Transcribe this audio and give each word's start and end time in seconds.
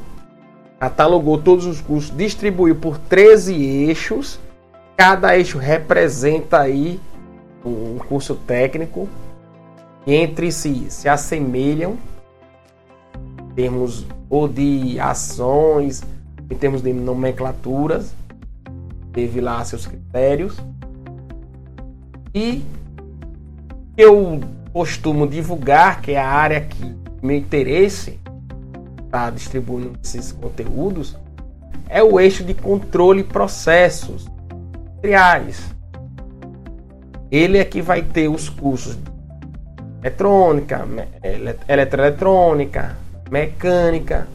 catalogou 0.78 1.38
todos 1.38 1.64
os 1.66 1.80
cursos, 1.80 2.16
distribuiu 2.16 2.76
por 2.76 2.98
13 2.98 3.54
eixos. 3.54 4.38
Cada 4.96 5.36
eixo 5.36 5.58
representa 5.58 6.60
aí 6.60 6.98
um 7.62 7.98
curso 7.98 8.34
técnico 8.34 9.06
entre 10.06 10.50
si 10.50 10.86
se 10.88 11.06
assemelham 11.06 11.98
em 13.42 13.54
termos 13.54 14.06
ou 14.30 14.48
de 14.48 14.98
ações, 14.98 16.02
em 16.48 16.54
termos 16.54 16.80
de 16.80 16.94
nomenclaturas, 16.94 18.14
teve 19.12 19.40
lá 19.40 19.62
seus 19.64 19.86
critérios. 19.86 20.56
E 22.34 22.64
eu 23.98 24.40
costumo 24.72 25.26
divulgar, 25.26 26.00
que 26.00 26.12
é 26.12 26.20
a 26.20 26.28
área 26.28 26.60
que 26.62 26.96
meu 27.22 27.36
interesse 27.36 28.18
está 29.04 29.28
distribuindo 29.28 29.98
esses 30.02 30.32
conteúdos, 30.32 31.18
é 31.88 32.02
o 32.02 32.18
eixo 32.18 32.44
de 32.44 32.54
controle 32.54 33.22
processos 33.22 34.26
industriais. 35.06 35.74
Ele 37.30 37.58
é 37.58 37.64
que 37.64 37.80
vai 37.80 38.02
ter 38.02 38.28
os 38.28 38.48
cursos 38.48 38.96
de 38.96 39.16
eletrônica, 40.00 40.86
eletroeletrônica, 41.68 42.96
mecânica. 43.30 44.26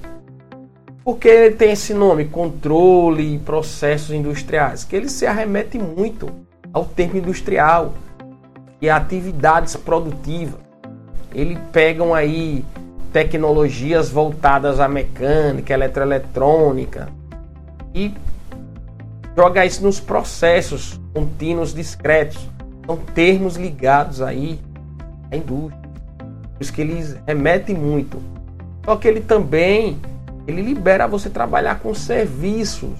Porque 1.04 1.28
ele 1.28 1.56
tem 1.56 1.72
esse 1.72 1.94
nome, 1.94 2.26
controle 2.26 3.36
e 3.36 3.40
processos 3.40 4.12
industriais, 4.12 4.84
que 4.84 4.96
ele 4.96 5.10
se 5.10 5.26
arremete 5.26 5.78
muito 5.78 6.30
ao 6.72 6.86
termo 6.86 7.18
industrial 7.18 7.94
e 8.82 8.90
atividades 8.90 9.76
produtivas. 9.76 10.60
Ele 11.34 11.58
pegam 11.72 12.14
aí 12.14 12.66
tecnologias 13.12 14.10
voltadas 14.10 14.80
à 14.80 14.88
mecânica, 14.88 15.74
eletroeletrônica 15.74 17.10
e 17.96 18.14
joga 19.36 19.66
isso 19.66 19.84
nos 19.84 20.00
processos 20.00 21.00
contínuos 21.14 21.74
discretos. 21.74 22.50
São 22.86 22.98
termos 22.98 23.56
ligados 23.56 24.22
aí 24.22 24.60
à 25.32 25.36
indústria. 25.36 25.82
Por 26.18 26.62
isso 26.62 26.74
que 26.74 26.82
eles 26.82 27.18
remetem 27.26 27.76
muito 27.76 28.32
só 28.84 28.96
que 28.96 29.08
ele 29.08 29.22
também 29.22 30.00
ele 30.48 30.62
libera 30.62 31.08
você 31.08 31.30
trabalhar 31.30 31.80
com 31.80 31.94
serviços. 31.94 32.92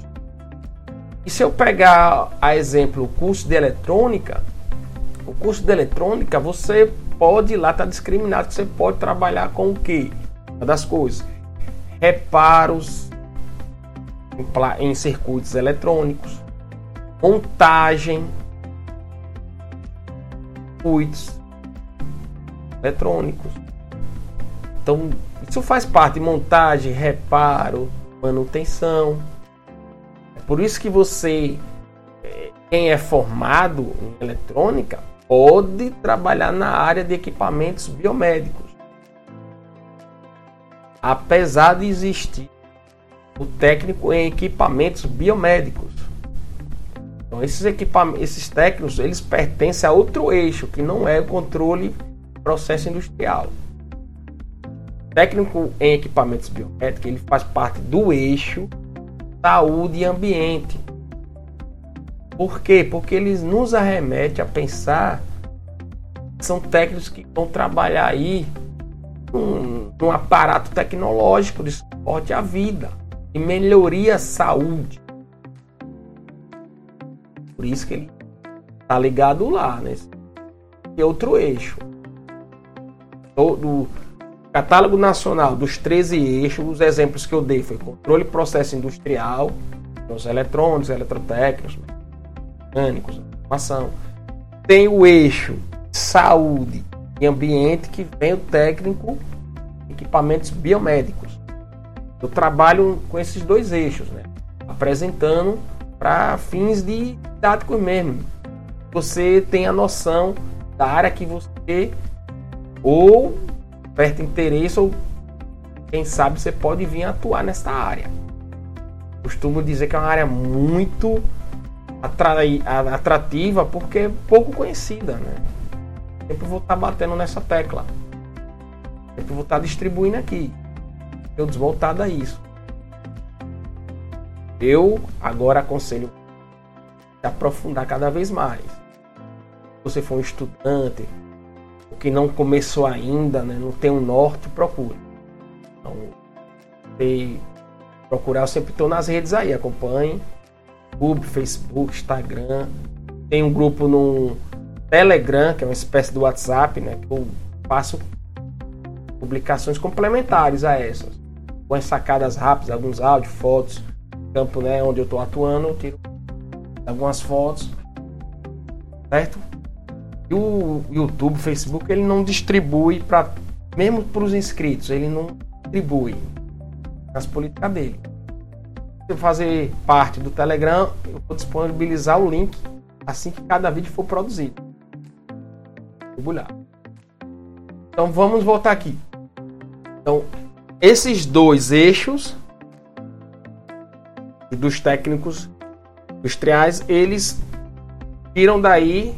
E 1.26 1.30
se 1.30 1.44
eu 1.44 1.52
pegar 1.52 2.30
a 2.42 2.56
exemplo 2.56 3.04
o 3.04 3.08
curso 3.08 3.48
de 3.48 3.56
eletrônica, 3.56 4.44
o 5.26 5.34
curso 5.34 5.64
de 5.64 5.72
eletrônica 5.72 6.40
você 6.40 6.92
pode 7.18 7.56
lá 7.56 7.72
estar 7.72 7.84
tá 7.84 7.90
discriminado 7.90 8.54
você 8.54 8.66
pode 8.66 8.98
trabalhar 8.98 9.50
com 9.50 9.72
o 9.72 9.76
que? 9.76 10.12
Uma 10.56 10.66
das 10.66 10.86
coisas, 10.86 11.26
reparos 12.00 13.10
em, 14.80 14.96
circuitos 14.96 15.56
eletrônicos, 15.56 16.42
montagem, 17.22 18.26
circuitos 20.78 21.40
eletrônicos. 22.82 23.52
Então, 24.82 25.10
isso 25.48 25.62
faz 25.62 25.86
parte 25.86 26.16
de 26.16 26.20
montagem, 26.22 26.92
reparo, 26.92 27.92
manutenção. 28.22 29.22
É 30.36 30.42
por 30.42 30.60
isso 30.60 30.80
que 30.80 30.90
você, 30.90 31.58
eh, 32.24 32.52
quem 32.70 32.90
é 32.90 32.98
formado 32.98 33.94
em 34.02 34.24
eletrônica, 34.24 35.00
pode 35.28 35.92
trabalhar 36.02 36.52
na 36.52 36.70
área 36.70 37.04
de 37.04 37.14
equipamentos 37.14 37.88
biomédicos. 37.88 38.72
Apesar 41.02 41.76
de 41.76 41.86
existir 41.86 42.50
o 43.40 43.46
técnico 43.46 44.14
em 44.14 44.28
equipamentos 44.28 45.06
biomédicos. 45.06 45.92
Então, 47.26 47.44
esses 47.44 47.66
equipamentos, 47.66 48.22
esses 48.22 48.50
técnicos, 48.50 49.00
eles 49.00 49.22
pertencem 49.22 49.88
a 49.90 49.92
outro 49.94 50.32
eixo, 50.32 50.68
que 50.68 50.82
não 50.82 51.08
é 51.08 51.20
o 51.20 51.26
controle 51.26 51.96
processo 52.44 52.90
industrial. 52.90 53.48
O 54.66 55.16
técnico 55.16 55.72
em 55.80 55.94
equipamentos 55.94 56.50
biomédicos, 56.50 57.06
ele 57.06 57.22
faz 57.26 57.44
parte 57.44 57.80
do 57.80 58.12
eixo 58.12 58.70
saúde 59.42 60.00
e 60.00 60.06
ambiente. 60.06 60.80
Por 62.38 62.62
quê? 62.62 62.84
Porque 62.84 63.16
eles 63.16 63.42
nos 63.42 63.74
arremete 63.74 64.42
a 64.42 64.46
pensar 64.46 65.22
são 66.40 66.60
técnicos 66.60 67.08
que 67.08 67.26
vão 67.34 67.48
trabalhar 67.48 68.08
aí 68.08 68.48
num, 69.32 69.92
num 70.00 70.12
aparato 70.12 70.72
tecnológico 70.72 71.64
de 71.64 71.72
suporte 71.72 72.34
à 72.34 72.42
vida 72.42 73.01
e 73.34 73.40
melhoria 73.40 74.16
à 74.16 74.20
saúde. 74.20 75.02
Por 77.56 77.66
isso 77.66 77.88
que 77.88 77.94
ele 77.94 78.12
está 78.82 78.98
ligado 78.98 79.50
lá, 79.50 79.78
né? 79.78 79.96
outro 81.04 81.38
eixo. 81.38 81.78
Do 83.36 83.88
catálogo 84.52 84.98
nacional 84.98 85.56
dos 85.56 85.78
13 85.78 86.18
eixos, 86.18 86.68
os 86.68 86.82
exemplos 86.82 87.26
que 87.26 87.34
eu 87.34 87.42
dei 87.42 87.64
foi 87.64 87.78
controle 87.78 88.24
e 88.24 88.28
processo 88.28 88.76
industrial, 88.76 89.52
os 90.10 90.26
eletrônicos, 90.26 90.90
eletrotécnicos, 90.90 91.78
mecânicos, 92.60 93.18
informação. 93.18 93.90
Tem 94.68 94.88
o 94.88 95.06
eixo 95.06 95.56
saúde 95.92 96.84
e 97.20 97.26
ambiente, 97.26 97.90
que 97.90 98.06
vem 98.20 98.34
o 98.34 98.38
técnico 98.38 99.18
equipamentos 99.90 100.50
biomédicos. 100.50 101.31
Eu 102.22 102.30
trabalho 102.30 103.02
com 103.10 103.18
esses 103.18 103.42
dois 103.42 103.72
eixos, 103.72 104.08
né? 104.10 104.24
apresentando 104.68 105.60
para 106.00 106.38
fins 106.38 106.82
de 106.82 107.14
didáticos 107.14 107.80
mesmo. 107.80 108.20
Você 108.92 109.46
tem 109.50 109.68
a 109.68 109.74
noção 109.74 110.36
da 110.78 110.86
área 110.86 111.12
que 111.12 111.26
você 111.26 111.92
ou 112.82 113.38
perto 113.96 114.22
interesse 114.22 114.80
ou 114.80 114.92
quem 115.90 116.04
sabe 116.06 116.40
você 116.40 116.52
pode 116.52 116.86
vir 116.86 117.04
atuar 117.04 117.44
nessa 117.44 117.70
área. 117.70 118.06
Costumo 119.24 119.62
dizer 119.62 119.88
que 119.88 119.96
é 119.96 120.00
uma 120.00 120.08
área 120.08 120.26
muito 120.26 121.22
atrativa 122.02 123.64
porque 123.66 124.00
é 124.00 124.12
pouco 124.28 124.52
conhecida, 124.52 125.14
né? 125.14 125.36
Sempre 126.28 126.48
vou 126.48 126.60
estar 126.60 126.76
batendo 126.76 127.16
nessa 127.16 127.40
tecla. 127.40 127.86
Sempre 129.16 129.34
vou 129.34 129.44
estar 129.44 129.60
distribuindo 129.60 130.18
aqui. 130.18 130.52
Eu 131.38 131.46
desvoltado 131.46 132.04
a 132.04 132.08
isso. 132.08 132.40
Eu 134.60 135.00
agora 135.20 135.62
aconselho 135.62 136.10
se 137.20 137.28
aprofundar 137.28 137.86
cada 137.86 138.10
vez 138.10 138.30
mais. 138.30 138.62
Se 138.62 139.84
você 139.84 140.02
for 140.02 140.18
um 140.18 140.22
estudante, 140.22 141.04
o 141.92 141.96
que 141.96 142.12
não 142.12 142.28
começou 142.28 142.86
ainda, 142.86 143.42
né, 143.42 143.58
não 143.60 143.72
tem 143.72 143.90
um 143.90 144.02
norte, 144.02 144.48
procure. 144.50 144.98
Então, 145.80 145.94
procurar, 148.08 148.42
eu 148.42 148.48
sempre 148.48 148.72
estou 148.72 148.88
nas 148.88 149.08
redes 149.08 149.34
aí, 149.34 149.54
acompanhe. 149.54 150.22
YouTube, 151.02 151.26
Facebook, 151.26 151.94
Instagram. 151.94 152.68
Tem 153.30 153.42
um 153.42 153.52
grupo 153.52 153.88
no 153.88 154.38
Telegram, 154.90 155.54
que 155.56 155.64
é 155.64 155.68
uma 155.68 155.74
espécie 155.74 156.12
de 156.12 156.20
WhatsApp, 156.20 156.80
né, 156.80 156.98
que 157.02 157.12
eu 157.12 157.26
faço 157.68 158.00
publicações 159.20 159.78
complementares 159.78 160.64
a 160.64 160.78
essas. 160.80 161.21
Com 161.72 161.76
as 161.76 161.86
sacadas 161.86 162.36
rápidas, 162.36 162.70
alguns 162.70 163.00
áudios, 163.00 163.34
fotos, 163.34 163.82
campo 164.34 164.62
né, 164.62 164.84
onde 164.84 165.00
eu 165.00 165.06
estou 165.06 165.22
atuando, 165.22 165.70
eu 165.70 165.78
tiro 165.78 165.98
algumas 166.86 167.22
fotos, 167.22 167.72
certo? 169.08 169.40
E 170.30 170.34
o 170.34 170.84
YouTube, 170.92 171.36
o 171.36 171.40
Facebook, 171.40 171.90
ele 171.90 172.04
não 172.04 172.26
distribui 172.26 173.00
para 173.00 173.32
mesmo 173.78 174.04
para 174.04 174.22
os 174.22 174.34
inscritos, 174.34 174.90
ele 174.90 175.08
não 175.08 175.38
distribui 175.62 176.14
as 177.14 177.26
políticas 177.26 177.72
dele. 177.72 177.98
Se 179.06 179.14
eu 179.14 179.16
fazer 179.16 179.74
parte 179.86 180.20
do 180.20 180.30
Telegram, 180.30 180.92
eu 181.06 181.22
vou 181.26 181.38
disponibilizar 181.38 182.20
o 182.20 182.30
link 182.30 182.54
assim 183.08 183.32
que 183.32 183.42
cada 183.44 183.70
vídeo 183.70 183.90
for 183.94 184.04
produzido. 184.04 184.62
Então 187.88 188.12
vamos 188.12 188.44
voltar 188.44 188.72
aqui. 188.72 189.00
Então, 190.02 190.26
esses 190.82 191.26
dois 191.28 191.72
eixos 191.72 192.36
dos 194.52 194.80
técnicos 194.80 195.50
industriais, 196.18 196.84
eles 196.88 197.40
tiram 198.34 198.60
daí 198.60 199.16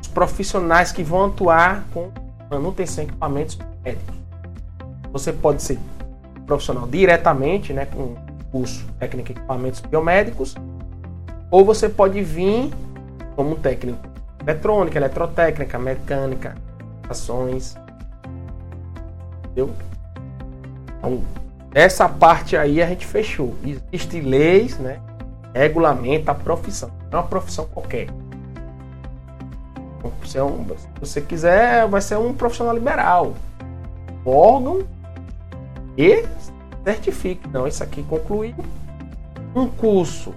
os 0.00 0.08
profissionais 0.08 0.90
que 0.90 1.02
vão 1.02 1.26
atuar 1.26 1.84
com 1.92 2.10
manutenção 2.50 3.04
de 3.04 3.10
equipamentos 3.10 3.58
médicos. 3.84 4.16
Você 5.12 5.32
pode 5.32 5.62
ser 5.62 5.78
profissional 6.46 6.86
diretamente, 6.86 7.72
né, 7.72 7.86
com 7.86 8.16
curso 8.50 8.84
técnico 8.98 9.30
em 9.30 9.34
equipamentos 9.34 9.80
biomédicos, 9.80 10.54
ou 11.50 11.64
você 11.64 11.88
pode 11.88 12.22
vir 12.22 12.70
como 13.36 13.56
técnico 13.56 14.00
eletrônica, 14.40 14.98
eletrotécnica, 14.98 15.78
mecânica, 15.78 16.54
ações. 17.08 17.76
Entendeu? 19.44 19.70
Então, 21.02 21.20
essa 21.74 22.08
parte 22.08 22.56
aí 22.56 22.80
a 22.80 22.86
gente 22.86 23.06
fechou. 23.06 23.56
Existem 23.92 24.20
leis, 24.20 24.78
né? 24.78 25.00
regulamenta 25.54 26.32
a 26.32 26.34
profissão. 26.34 26.90
Não 27.10 27.18
é 27.18 27.22
uma 27.22 27.28
profissão 27.28 27.66
qualquer. 27.66 28.08
Se, 30.24 30.38
é 30.38 30.42
se 30.42 30.88
você 31.00 31.20
quiser, 31.20 31.86
vai 31.88 32.00
ser 32.00 32.16
um 32.16 32.32
profissional 32.32 32.74
liberal. 32.74 33.34
Órgão 34.24 34.86
e 35.96 36.24
certifique. 36.84 37.48
Não, 37.48 37.66
isso 37.66 37.82
aqui 37.82 38.02
concluiu. 38.02 38.54
Um 39.54 39.68
curso 39.68 40.34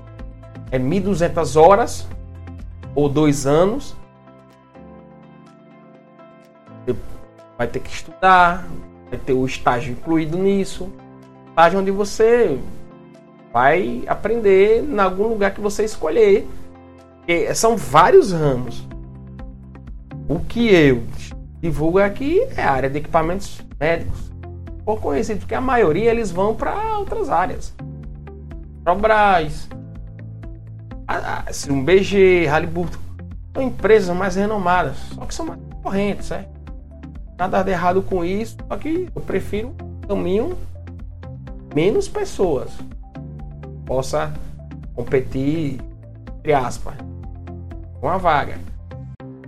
é 0.72 0.78
1.200 0.78 1.60
horas 1.60 2.08
ou 2.94 3.08
dois 3.08 3.46
anos. 3.46 3.96
Você 6.86 6.96
vai 7.58 7.68
ter 7.68 7.80
que 7.80 7.90
estudar, 7.90 8.66
vai 9.16 9.18
ter 9.18 9.34
o 9.34 9.46
estágio 9.46 9.94
incluído 9.94 10.38
nisso. 10.38 10.92
Estágio 11.50 11.80
onde 11.80 11.92
você 11.92 12.60
vai 13.52 14.04
aprender 14.08 14.84
em 14.84 15.00
algum 15.00 15.28
lugar 15.28 15.54
que 15.54 15.62
você 15.62 15.86
escolher. 15.86 16.48
Porque 17.18 17.54
são 17.56 17.78
vários 17.78 18.32
ramos. 18.32 18.88
O 20.28 20.40
que 20.40 20.74
eu 20.74 21.04
divulgo 21.62 22.00
aqui 22.00 22.42
é 22.56 22.64
a 22.64 22.72
área 22.72 22.90
de 22.90 23.00
equipamentos 23.00 23.62
médicos. 23.80 24.32
Pouco 24.84 25.04
conhecido, 25.04 25.40
porque 25.40 25.56
a 25.56 25.62
maioria 25.62 26.12
eles 26.12 26.32
vão 26.32 26.54
para 26.54 27.00
outras 27.00 27.30
áreas. 27.30 27.74
Petrobras, 28.84 29.68
um 31.70 31.84
BG, 31.84 32.46
Halliburton, 32.46 33.00
são 33.54 33.64
empresas 33.64 34.16
mais 34.16 34.36
renomadas, 34.36 34.96
só 35.16 35.26
que 35.26 35.34
são 35.34 35.48
mais 35.48 35.60
correntes, 35.82 36.28
certo? 36.28 36.55
Nada 37.38 37.62
de 37.64 37.72
errado 37.72 38.02
com 38.02 38.24
isso, 38.24 38.58
só 38.68 38.78
que 38.78 39.10
eu 39.14 39.22
prefiro 39.22 39.76
caminho 40.08 40.58
menos 41.74 42.08
pessoas 42.08 42.72
possa 43.86 44.34
competir, 44.96 45.80
entre 46.40 46.54
aspas, 46.54 46.96
com 48.00 48.08
a 48.08 48.18
vaga. 48.18 48.58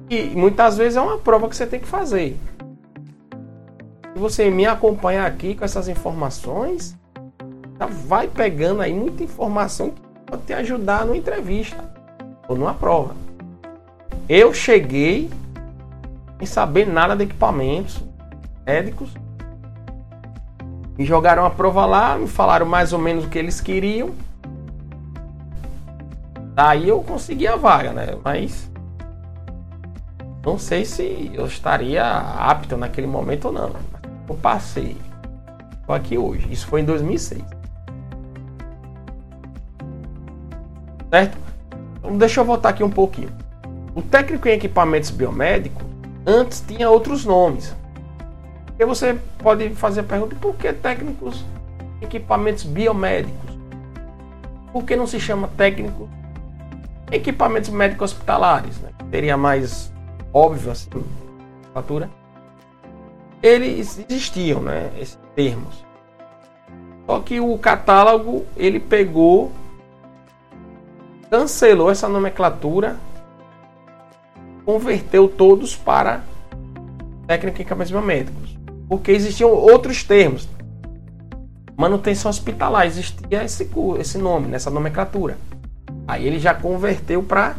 E 0.10 0.24
muitas 0.30 0.78
vezes 0.78 0.98
é 0.98 1.02
uma 1.02 1.18
prova 1.18 1.50
que 1.50 1.56
você 1.56 1.66
tem 1.66 1.80
que 1.80 1.88
fazer. 1.88 2.38
Se 4.14 4.20
você 4.20 4.50
me 4.50 4.66
acompanha 4.66 5.26
aqui 5.26 5.56
com 5.56 5.64
essas 5.64 5.88
informações, 5.88 6.98
já 7.80 7.86
vai 7.86 8.28
pegando 8.28 8.82
aí 8.82 8.94
muita 8.94 9.24
informação 9.24 9.92
que 9.92 10.02
pode 10.26 10.44
te 10.44 10.54
ajudar 10.54 11.06
numa 11.06 11.18
entrevista 11.18 11.84
ou 12.48 12.58
numa 12.58 12.74
prova. 12.74 13.16
Eu 14.28 14.54
cheguei 14.54 15.30
sem 16.38 16.46
saber 16.46 16.86
nada 16.86 17.16
de 17.16 17.24
equipamentos 17.24 18.04
médicos. 18.66 19.14
Me 20.98 21.06
jogaram 21.06 21.46
a 21.46 21.50
prova 21.50 21.86
lá, 21.86 22.18
me 22.18 22.28
falaram 22.28 22.66
mais 22.66 22.94
ou 22.94 23.00
menos 23.00 23.26
o 23.26 23.30
que 23.30 23.38
eles 23.38 23.62
queriam. 23.62 24.12
Daí 26.54 26.90
eu 26.90 27.04
consegui 27.04 27.48
a 27.48 27.56
vaga, 27.56 27.94
né? 27.94 28.18
Mas 28.24 28.70
não 30.44 30.58
sei 30.58 30.86
se 30.86 31.32
eu 31.34 31.46
estaria 31.46 32.04
apto 32.04 32.78
naquele 32.78 33.08
momento 33.08 33.46
ou 33.46 33.52
não. 33.52 33.76
Eu 34.28 34.36
passei. 34.36 34.98
Estou 35.80 35.96
aqui 35.96 36.18
hoje. 36.18 36.52
Isso 36.52 36.68
foi 36.68 36.82
em 36.82 36.86
2006. 36.86 37.44
Certo? 41.10 41.38
Então, 41.98 42.18
deixa 42.18 42.42
eu 42.42 42.46
voltar 42.46 42.70
aqui 42.70 42.84
um 42.84 42.90
pouquinho. 42.90 43.32
O 43.96 44.02
técnico 44.02 44.48
em 44.48 44.54
equipamentos 44.54 45.10
biomédicos 45.10 45.87
antes 46.28 46.60
tinha 46.60 46.90
outros 46.90 47.24
nomes. 47.24 47.74
Porque 48.66 48.86
você 48.86 49.18
pode 49.40 49.70
fazer 49.72 50.02
a 50.02 50.04
pergunta: 50.04 50.36
por 50.36 50.56
que 50.56 50.72
técnicos 50.74 51.46
equipamentos 52.02 52.64
biomédicos? 52.64 53.58
Por 54.72 54.84
que 54.84 54.96
não 54.96 55.08
se 55.08 55.20
chama 55.20 55.48
técnico 55.58 56.10
equipamentos 57.10 57.70
médicos 57.70 58.12
hospitalares? 58.12 58.78
Né? 58.80 58.90
Seria 59.10 59.38
mais 59.38 59.92
óbvio 60.34 60.72
assim, 60.72 60.90
fatura. 61.74 62.10
Eles 63.42 64.04
existiam, 64.10 64.62
né? 64.62 64.92
Esses 65.00 65.18
termos. 65.36 65.86
Só 67.06 67.20
que 67.22 67.40
o 67.40 67.58
catálogo 67.58 68.46
ele 68.58 68.80
pegou, 68.80 69.52
cancelou 71.30 71.90
essa 71.90 72.10
nomenclatura, 72.10 72.98
converteu 74.68 75.30
todos 75.30 75.78
para 75.78 76.26
técnica 77.26 77.60
em 77.60 77.62
equipamentos 77.62 77.90
biomédicos. 77.90 78.58
Porque 78.90 79.12
existiam 79.12 79.50
outros 79.50 80.04
termos. 80.04 80.50
Manutenção 81.78 82.30
hospitalar, 82.30 82.86
existia 82.86 83.46
esse, 83.46 83.70
esse 83.98 84.18
nome, 84.18 84.50
nessa 84.50 84.70
nomenclatura. 84.70 85.38
Aí 86.06 86.28
ele 86.28 86.38
já 86.38 86.54
converteu 86.54 87.24
para 87.24 87.56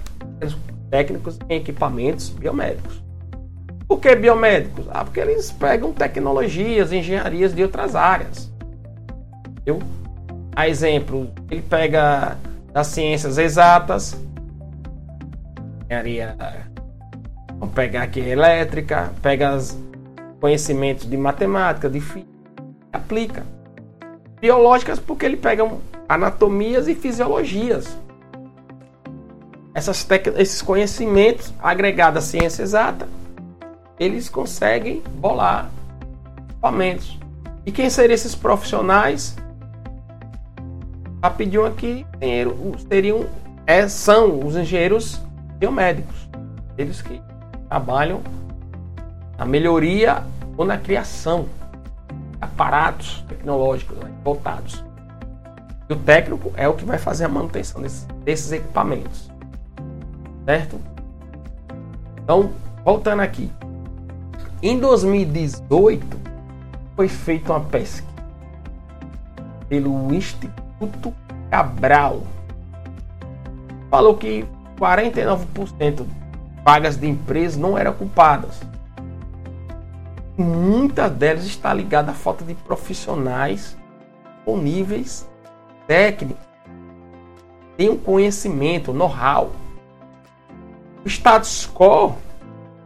técnicos 0.90 1.38
em 1.48 1.56
equipamentos 1.56 2.28
biomédicos. 2.28 3.02
Por 3.86 4.00
que 4.00 4.14
biomédicos? 4.14 4.84
Ah, 4.90 5.02
porque 5.02 5.20
eles 5.20 5.50
pegam 5.50 5.94
tecnologias, 5.94 6.92
engenharias 6.92 7.54
de 7.54 7.62
outras 7.62 7.96
áreas. 7.96 8.52
Viu? 9.64 9.78
A 10.54 10.68
exemplo, 10.68 11.30
ele 11.50 11.62
pega 11.62 12.36
das 12.70 12.88
ciências 12.88 13.38
exatas, 13.38 14.14
engenharia, 15.84 16.36
vamos 17.58 17.74
pegar 17.74 18.02
aqui 18.02 18.20
elétrica, 18.20 19.12
pega 19.20 19.54
os 19.54 19.76
conhecimentos 20.40 21.08
de 21.08 21.16
matemática, 21.16 21.88
de 21.88 22.00
física, 22.00 22.28
aplica. 22.92 23.46
Biológicas 24.40 24.98
porque 24.98 25.26
ele 25.26 25.36
pega 25.36 25.68
anatomias 26.08 26.88
e 26.88 26.94
fisiologias. 26.94 27.98
Essas 29.74 30.06
esses 30.36 30.62
conhecimentos 30.62 31.52
agregados 31.60 32.24
à 32.24 32.26
ciência 32.26 32.62
exata 32.62 33.06
eles 33.98 34.28
conseguem 34.28 35.02
bolar 35.16 35.70
equipamentos. 36.50 37.18
E 37.66 37.72
quem 37.72 37.90
seriam 37.90 38.14
esses 38.14 38.34
profissionais? 38.34 39.36
Rapidinho 41.22 41.66
aqui, 41.66 42.06
seriam, 42.88 43.26
é, 43.66 43.88
são 43.88 44.46
os 44.46 44.56
engenheiros 44.56 45.20
biomédicos. 45.58 46.28
Eles 46.76 47.02
que 47.02 47.20
trabalham 47.68 48.22
na 49.36 49.44
melhoria 49.44 50.24
ou 50.56 50.64
na 50.64 50.78
criação 50.78 51.42
de 51.42 52.38
aparatos 52.40 53.24
tecnológicos 53.28 53.96
né, 53.98 54.10
voltados. 54.24 54.84
E 55.88 55.92
o 55.92 55.96
técnico 55.96 56.52
é 56.56 56.68
o 56.68 56.74
que 56.74 56.84
vai 56.84 56.98
fazer 56.98 57.24
a 57.24 57.28
manutenção 57.28 57.80
desses, 57.80 58.04
desses 58.24 58.52
equipamentos. 58.52 59.30
Certo? 60.44 60.80
Então, 62.22 62.50
voltando 62.84 63.20
aqui. 63.20 63.50
Em 64.62 64.78
2018, 64.78 66.04
foi 66.96 67.08
feita 67.08 67.52
uma 67.52 67.60
pesquisa 67.60 68.08
pelo 69.68 70.12
Instituto 70.12 71.14
Cabral. 71.50 72.22
Falou 73.90 74.16
que 74.16 74.44
49% 74.78 76.06
vagas 76.68 76.98
de 76.98 77.08
emprego 77.08 77.58
não 77.58 77.78
eram 77.78 77.92
ocupadas. 77.92 78.60
Muitas 80.36 81.10
delas 81.12 81.44
está 81.46 81.72
ligada 81.72 82.10
à 82.10 82.14
falta 82.14 82.44
de 82.44 82.54
profissionais 82.54 83.74
com 84.44 84.58
níveis 84.58 85.26
técnicos. 85.86 86.44
Tem 87.74 87.88
um 87.88 87.96
conhecimento, 87.96 88.92
know-how. 88.92 89.50
O 91.02 91.08
status 91.08 91.66
quo, 91.74 92.16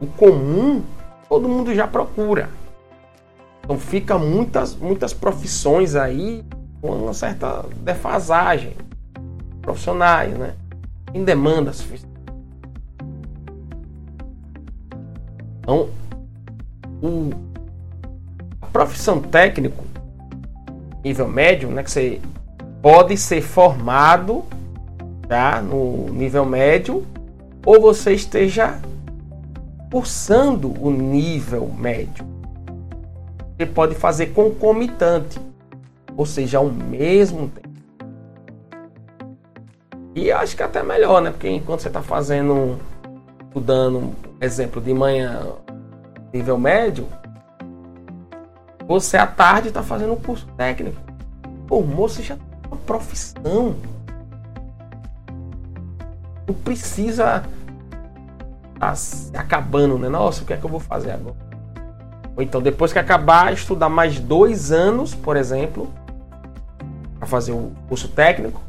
o 0.01 0.07
comum, 0.16 0.85
todo 1.29 1.49
mundo 1.49 1.75
já 1.75 1.88
procura. 1.88 2.51
Então 3.64 3.81
fica 3.81 4.16
muitas, 4.16 4.77
muitas 4.77 5.12
profissões 5.12 5.97
aí 5.97 6.45
com 6.81 6.92
uma 6.92 7.14
certa 7.14 7.64
defasagem 7.79 8.77
profissionais, 9.61 10.38
né? 10.38 10.55
Em 11.12 11.25
demandas. 11.25 11.85
Então, 15.62 15.88
o, 17.01 17.31
a 18.61 18.66
profissão 18.66 19.20
técnico, 19.20 19.85
nível 21.05 21.29
médio, 21.29 21.70
né? 21.70 21.83
Que 21.83 21.90
você 21.90 22.20
pode 22.83 23.16
ser 23.16 23.40
formado 23.40 24.44
já 25.29 25.62
no 25.62 26.09
nível 26.12 26.44
médio 26.44 27.07
ou 27.64 27.81
você 27.81 28.12
esteja 28.12 28.81
cursando 29.90 30.72
o 30.83 30.90
nível 30.90 31.68
médio. 31.68 32.27
Você 33.57 33.66
pode 33.66 33.94
fazer 33.94 34.29
concomitante, 34.29 35.40
ou 36.16 36.27
seja, 36.27 36.59
ao 36.59 36.68
mesmo 36.68 37.48
tempo. 37.48 37.68
E 40.14 40.33
acho 40.33 40.57
que 40.57 40.62
até 40.62 40.83
melhor, 40.83 41.22
né? 41.22 41.31
Porque 41.31 41.48
enquanto 41.48 41.81
você 41.81 41.88
está 41.88 42.03
fazendo, 42.03 42.79
estudando, 43.48 44.14
exemplo, 44.43 44.81
de 44.83 44.93
manhã, 44.93 45.41
nível 46.33 46.59
médio, 46.59 47.07
você 48.87 49.17
à 49.17 49.27
tarde 49.27 49.69
está 49.69 49.83
fazendo 49.83 50.13
um 50.13 50.21
curso 50.21 50.47
técnico. 50.57 51.01
Formou, 51.69 52.09
você 52.09 52.23
já 52.23 52.37
tem 52.37 52.45
uma 52.67 52.77
profissão. 52.79 53.77
Não 56.47 56.55
precisa 56.55 57.45
tá 58.79 58.95
acabando, 59.39 59.97
né? 59.97 60.09
Nossa, 60.09 60.43
o 60.43 60.45
que 60.45 60.53
é 60.53 60.57
que 60.57 60.65
eu 60.65 60.71
vou 60.71 60.81
fazer 60.81 61.13
agora? 61.13 61.37
Ou 62.37 62.43
então, 62.43 62.61
depois 62.61 62.93
que 62.93 62.99
acabar, 62.99 63.53
estudar 63.53 63.89
mais 63.89 64.19
dois 64.19 64.73
anos, 64.73 65.15
por 65.15 65.37
exemplo, 65.37 65.89
para 67.19 67.29
fazer 67.29 67.53
o 67.53 67.71
curso 67.89 68.09
técnico, 68.09 68.61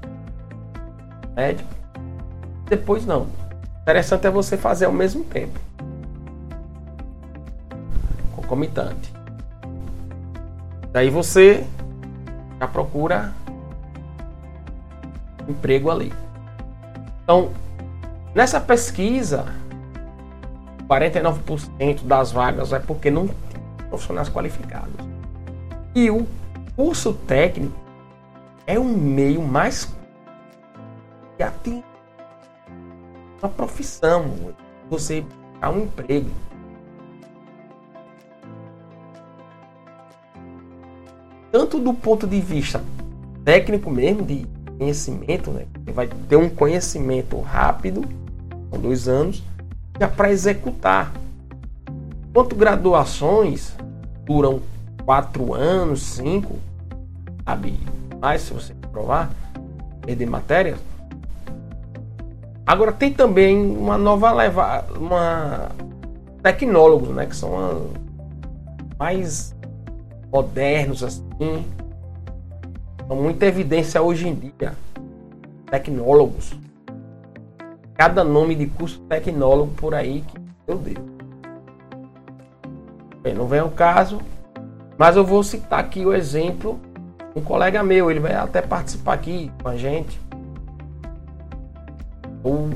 médico. 1.36 1.68
Depois 2.70 3.06
não. 3.06 3.28
Interessante 3.84 4.26
é 4.26 4.32
você 4.32 4.56
fazer 4.56 4.86
ao 4.86 4.94
mesmo 4.94 5.26
tempo. 5.26 5.60
Concomitante. 8.34 9.14
Daí 10.94 11.10
você 11.10 11.68
já 12.62 12.66
procura 12.66 13.34
emprego 15.50 15.92
ali. 15.92 16.14
Então, 17.26 17.52
nessa 18.34 18.62
pesquisa, 18.62 19.46
49% 20.88 22.04
das 22.06 22.32
vagas 22.32 22.72
é 22.72 22.80
porque 22.80 23.12
não 23.12 23.28
tem 23.28 23.62
profissionais 23.90 24.30
qualificados. 24.30 24.96
E 25.94 26.10
o 26.10 26.26
curso 26.78 27.14
técnico 27.14 27.76
é 28.66 28.80
um 28.80 28.96
meio 28.96 29.42
mais 29.42 29.94
que 31.36 31.44
atingir 31.44 31.93
uma 33.44 33.50
profissão, 33.50 34.56
você 34.90 35.26
a 35.62 35.70
um 35.70 35.84
emprego. 35.84 36.30
Tanto 41.52 41.78
do 41.78 41.94
ponto 41.94 42.26
de 42.26 42.40
vista 42.40 42.82
técnico 43.44 43.90
mesmo, 43.92 44.24
de 44.24 44.48
conhecimento, 44.78 45.52
né? 45.52 45.66
Você 45.84 45.92
vai 45.92 46.08
ter 46.08 46.38
um 46.38 46.50
conhecimento 46.50 47.40
rápido, 47.42 48.02
com 48.72 48.80
dois 48.80 49.10
anos, 49.10 49.44
já 50.00 50.08
para 50.08 50.32
executar. 50.32 51.12
Quanto 52.34 52.56
graduações 52.56 53.76
duram 54.26 54.62
quatro 55.04 55.54
anos, 55.54 56.02
cinco, 56.02 56.58
sabe? 57.46 57.78
Mais 58.22 58.42
se 58.42 58.54
você 58.54 58.74
provar, 58.92 59.30
perder 60.02 60.26
matérias, 60.26 60.80
Agora 62.66 62.92
tem 62.92 63.12
também 63.12 63.60
uma 63.60 63.98
nova 63.98 64.32
leva, 64.32 64.86
uma 64.98 65.70
tecnólogos, 66.42 67.10
né, 67.10 67.26
que 67.26 67.36
são 67.36 67.92
mais 68.98 69.56
modernos 70.32 71.04
assim, 71.04 71.66
com 73.08 73.16
muita 73.16 73.46
evidência 73.46 74.02
hoje 74.02 74.28
em 74.28 74.36
dia. 74.36 74.74
Tecnólogos. 75.70 76.54
Cada 77.96 78.24
nome 78.24 78.56
de 78.56 78.68
curso 78.68 79.00
tecnólogo 79.02 79.74
por 79.76 79.94
aí 79.94 80.22
que, 80.22 80.40
meu 80.68 80.78
Deus. 80.78 81.06
Bem, 83.22 83.34
não 83.34 83.48
vem 83.48 83.60
ao 83.60 83.70
caso, 83.70 84.20
mas 84.98 85.16
eu 85.16 85.24
vou 85.24 85.44
citar 85.44 85.80
aqui 85.80 86.06
o 86.06 86.14
exemplo 86.14 86.80
um 87.36 87.42
colega 87.42 87.82
meu, 87.82 88.12
ele 88.12 88.20
vai 88.20 88.34
até 88.36 88.62
participar 88.62 89.14
aqui 89.14 89.52
com 89.62 89.70
a 89.70 89.76
gente. 89.76 90.20
O 92.44 92.70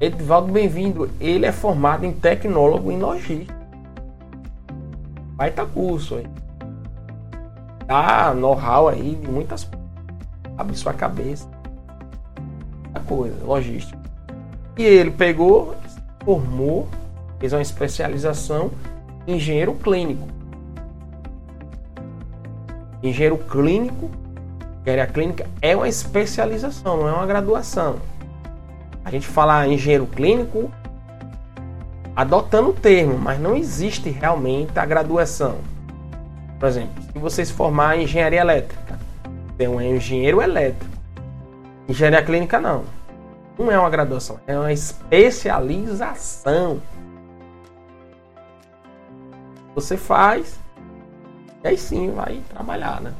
Edvaldo 0.00 0.50
Bem-vindo, 0.50 1.10
ele 1.20 1.44
é 1.44 1.52
formado 1.52 2.06
em 2.06 2.12
tecnólogo 2.12 2.90
em 2.90 2.98
logística. 2.98 3.54
Vai 5.36 5.50
estar 5.50 5.66
curso 5.66 6.14
aí. 6.14 6.26
Dá 7.86 8.32
know-how 8.32 8.88
aí 8.88 9.14
de 9.14 9.30
muitas 9.30 9.64
coisas. 9.64 9.82
Abre 10.56 10.76
sua 10.76 10.94
cabeça. 10.94 11.46
Muita 12.84 13.00
coisa, 13.00 13.44
logística. 13.44 13.98
E 14.78 14.82
ele 14.82 15.10
pegou, 15.10 15.74
formou, 16.24 16.88
fez 17.38 17.52
uma 17.52 17.60
especialização 17.60 18.70
em 19.26 19.34
engenheiro 19.36 19.74
clínico. 19.74 20.26
Engenheiro 23.02 23.36
clínico, 23.36 24.10
engenharia 24.80 25.06
clínica 25.06 25.46
é 25.60 25.76
uma 25.76 25.88
especialização, 25.88 26.96
não 26.96 27.08
é 27.08 27.12
uma 27.12 27.26
graduação. 27.26 27.96
Gente 29.12 29.26
fala 29.26 29.68
engenheiro 29.68 30.06
clínico 30.06 30.72
adotando 32.16 32.70
o 32.70 32.72
termo, 32.72 33.18
mas 33.18 33.38
não 33.38 33.54
existe 33.54 34.08
realmente 34.08 34.78
a 34.78 34.86
graduação. 34.86 35.58
Por 36.58 36.66
exemplo, 36.66 37.02
se 37.02 37.18
você 37.18 37.44
se 37.44 37.52
formar 37.52 37.98
em 37.98 38.04
engenharia 38.04 38.40
elétrica, 38.40 38.98
tem 39.58 39.68
um 39.68 39.78
engenheiro 39.82 40.40
elétrico. 40.40 40.90
Engenharia 41.86 42.24
clínica 42.24 42.58
não. 42.58 42.84
Não 43.58 43.70
é 43.70 43.78
uma 43.78 43.90
graduação, 43.90 44.40
é 44.46 44.58
uma 44.58 44.72
especialização. 44.72 46.80
Você 49.74 49.98
faz 49.98 50.58
e 51.62 51.68
aí 51.68 51.76
sim 51.76 52.12
vai 52.12 52.40
trabalhar, 52.48 53.02
né? 53.02 53.12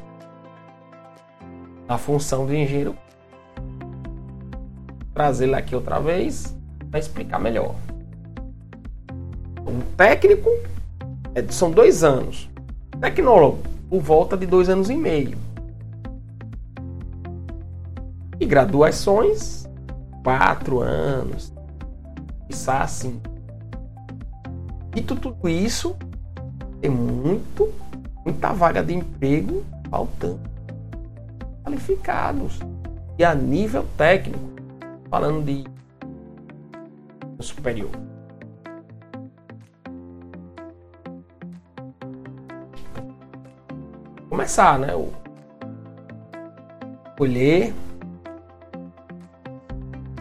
A 1.86 1.98
função 1.98 2.46
do 2.46 2.54
engenheiro. 2.54 2.96
Trazer 5.14 5.44
ele 5.44 5.54
aqui 5.54 5.74
outra 5.74 5.98
vez 5.98 6.56
para 6.90 6.98
explicar 6.98 7.38
melhor. 7.38 7.74
Um 9.66 9.80
técnico 9.96 10.48
é, 11.34 11.42
são 11.50 11.70
dois 11.70 12.02
anos. 12.02 12.48
Tecnólogo, 13.00 13.62
por 13.88 14.00
volta 14.00 14.36
de 14.36 14.46
dois 14.46 14.68
anos 14.68 14.90
e 14.90 14.96
meio. 14.96 15.38
E 18.38 18.46
graduações, 18.46 19.68
quatro 20.22 20.80
anos. 20.80 21.52
Isso 22.48 22.70
assim. 22.70 23.20
E 24.94 25.00
tudo 25.00 25.36
isso 25.48 25.96
é 26.82 26.88
muito 26.88 27.72
muita 28.24 28.52
vaga 28.52 28.82
de 28.82 28.94
emprego 28.94 29.64
faltando. 29.90 30.40
Qualificados. 31.64 32.58
E 33.18 33.24
a 33.24 33.34
nível 33.34 33.86
técnico, 33.96 34.51
falando 35.12 35.44
de 35.44 35.62
superior. 37.38 37.90
Começar, 44.30 44.78
né? 44.78 44.94
O 44.94 45.12
colher 47.18 47.74